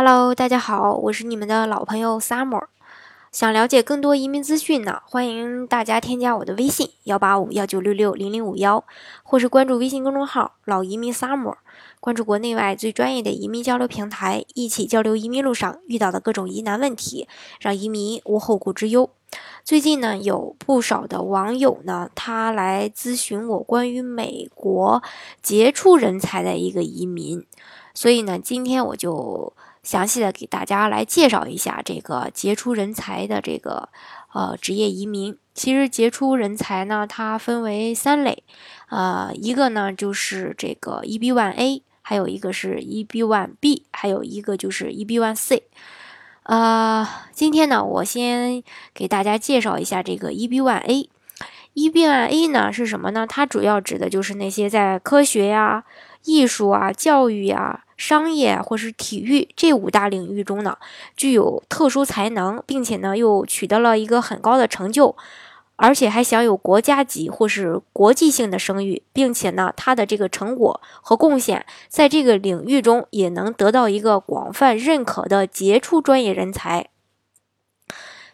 [0.00, 2.66] Hello，大家好，我是你们的老朋友 Summer。
[3.32, 8.84] 想了解更多移民资讯呢，欢迎大家添加我的微信幺八五幺九六六零零五幺，
[9.24, 11.56] 或是关注微信公众号“老移民 Summer”，
[11.98, 17.26] 关注国内外最专业的移民交流平台，一起交流移民路上遇到的各种疑难问题，
[17.58, 19.10] 让移民无后顾之忧。
[19.64, 25.02] 最近呢，有不少的网友呢，他来咨询我关于美国
[25.42, 27.44] 杰出人才的一个移民，
[27.92, 29.52] 所以呢，今天我就。
[29.88, 33.88] 详细的给大家来介绍一下这个杰出人才的这个
[34.34, 35.38] 呃职业移民。
[35.54, 38.44] 其实杰出人才呢，它分为三类，
[38.90, 45.62] 呃，一个呢就是这个 EB1A，还有一个是 EB1B，还有一个就是 EB1C。
[46.42, 48.62] 呃，今天呢，我先
[48.92, 51.08] 给大家介绍一下这个 EB1A
[51.74, 53.26] EBIA 呢是什么呢？
[53.26, 55.84] 它主要指的就是那些在科学呀、
[56.24, 57.84] 艺术啊、教育呀。
[57.98, 60.78] 商业或是体育这五大领域中呢，
[61.16, 65.16] 具有特殊才能，并且呢又取得了一个很高的成就，
[65.74, 76.86] 而且还享有国家级或是国际性的声誉，并且呢他的这个成果和贡献在这个领域中也能得到一个广泛认可的杰出专业人才。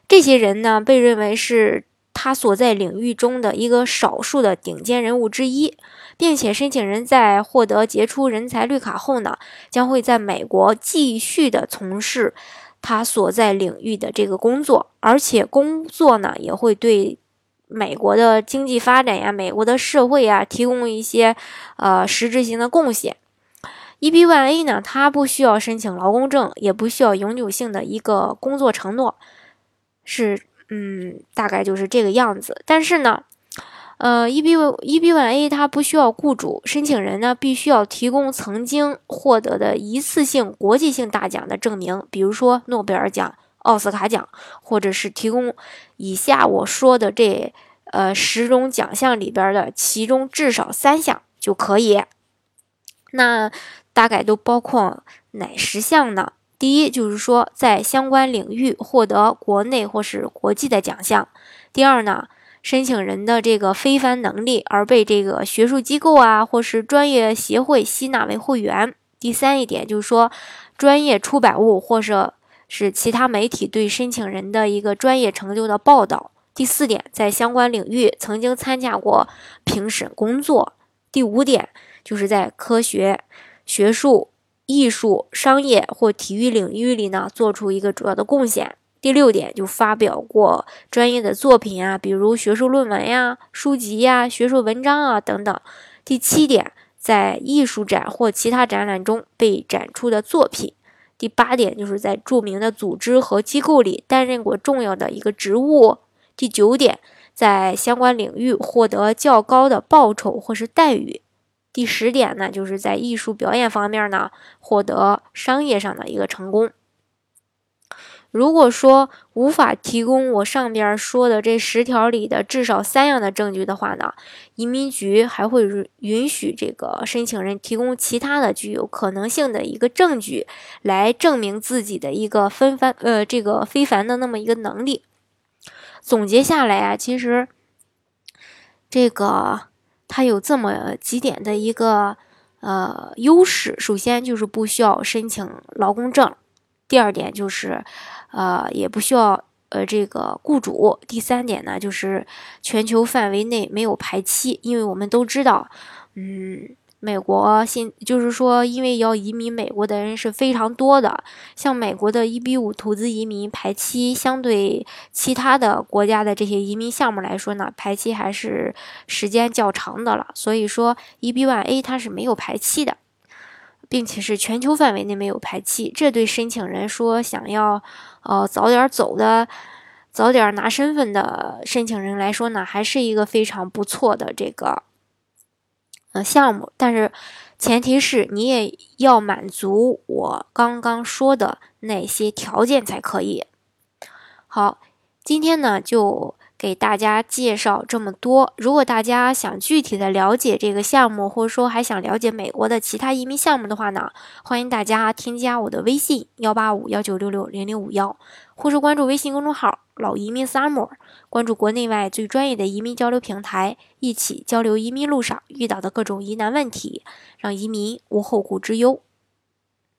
[0.06, 1.84] 这些人呢被认为是。
[2.24, 5.76] 他所在领域中的一个少数的顶尖人物之一，
[6.16, 9.36] 并且申请人在获得杰出人才绿卡后呢，
[9.68, 12.32] 将会在美国继续的从事
[12.80, 17.18] 他所在领域的这个工作，而且工作呢也会对
[17.68, 21.36] 美国的经济发展呀、美国的社会呀提供一些
[21.76, 23.18] 呃实质性的贡献。
[24.00, 29.14] EB1A 呢，它不需要申请劳工证，也不需要永久性的一个工作承诺，
[30.06, 30.40] 是。
[30.68, 32.62] 嗯，大概就是这个样子。
[32.64, 33.22] 但是呢，
[33.98, 44.28] 呃，EB EB1A 它不需要雇主，申请人呢必须要提供曾经获得的一次性国际性大奖的证明，比如说诺贝尔奖、奥斯卡奖，
[44.62, 45.54] 或者是提供
[45.96, 47.52] 以下我说的这
[47.92, 52.02] 呃十种奖项里边的其中至少三项就可以。
[53.12, 53.50] 那
[53.92, 56.32] 大概都包括哪十项呢？
[56.58, 61.28] 第一就是说，在相关领域获得国内或是国际的奖项。
[61.72, 62.28] 第二呢，
[62.62, 68.94] 申请人的这个非凡能力而被这个学术机构啊或是专业协会吸纳为会员。
[69.18, 70.30] 第三一点就是说，
[70.78, 72.34] 专业出版物或者
[72.68, 76.30] 是其他媒体对申请人的一个专业成就的报道。
[76.54, 79.26] 第四点，在相关领域曾经参加过
[79.64, 80.74] 评审工作。
[81.10, 81.68] 第五点，
[82.04, 83.20] 就是在科学、
[83.66, 84.30] 学术。
[84.66, 88.76] 艺术、商业或体育领域里呢，做出一个主要的贡献。
[89.00, 95.60] 第六点，就发表过专业的作品啊，比如学术论文呀、书籍呀、学术文章啊等等。
[96.06, 100.72] 第七点，在艺术展或其他展览中被展出的作品。
[101.18, 105.98] 第八点，就是在著名的组织和机构里担任过重要的一个职务。
[106.34, 106.98] 第九点，
[107.34, 111.20] 在相关领域获得较高的报酬或是待遇。
[111.74, 114.30] 第十点呢，就是在艺术表演方面呢，
[114.60, 116.70] 获得商业上的一个成功。
[118.30, 124.14] 如果说无法提供我上边说的这十条里的至少三样的证据的话呢，
[124.54, 125.68] 移民局还会
[125.98, 130.46] 允许这个申请人提供其他的具有可能性的一个证据，
[130.82, 135.02] 来证明自己的一个非凡呃这个非凡的那么一个能力。
[136.00, 137.48] 总结下来啊，其实
[138.88, 139.73] 这个。
[140.08, 142.16] 它有这么几点的一个
[142.60, 146.34] 呃优势，首先就是不需要申请劳工证，
[146.88, 147.84] 第二点就是
[148.30, 152.26] 呃也不需要呃这个雇主，第三点呢就是
[152.62, 155.68] 全球范围内没有排期，因为我们都知道，
[156.14, 156.76] 嗯。
[157.04, 161.22] 美国现就是说，因为要移民美国的人是非常多的，
[161.54, 168.74] 像美国的 EB 五投资移民排期，相对其他的国家的这些移民项目来说呢，排期还是
[169.06, 170.28] 时间较长的了。
[170.34, 172.96] 所以说，EB one A 它是没有排期的，
[173.90, 177.82] 并且是全球范围内没有排期，这对申请人说想要
[178.22, 179.46] 呃早点走的、
[180.10, 184.84] 早点拿身份的申请人来说呢，还是一个非常不错的这个。
[186.14, 187.10] 呃，项目，但是
[187.58, 193.44] 前提是你也要满足我刚刚说的那些条件才可以。
[194.46, 194.78] 好，
[195.24, 198.52] 今天呢就给大家介绍这么多。
[198.56, 204.10] 如果大家想具体的了解这个项目，或者说还想了解美国的其他移民项目的话呢，
[204.42, 208.16] 欢迎大家添加我的微信幺八五幺九六六零零五幺，
[208.54, 209.80] 或是关注微信公众号。
[209.96, 210.88] 老移民 summer，
[211.30, 217.04] 关注国内外最专业的移民交流平台，一起交流移民路上遇到的各种疑难问题，
[217.38, 219.00] 让移民无后顾之忧。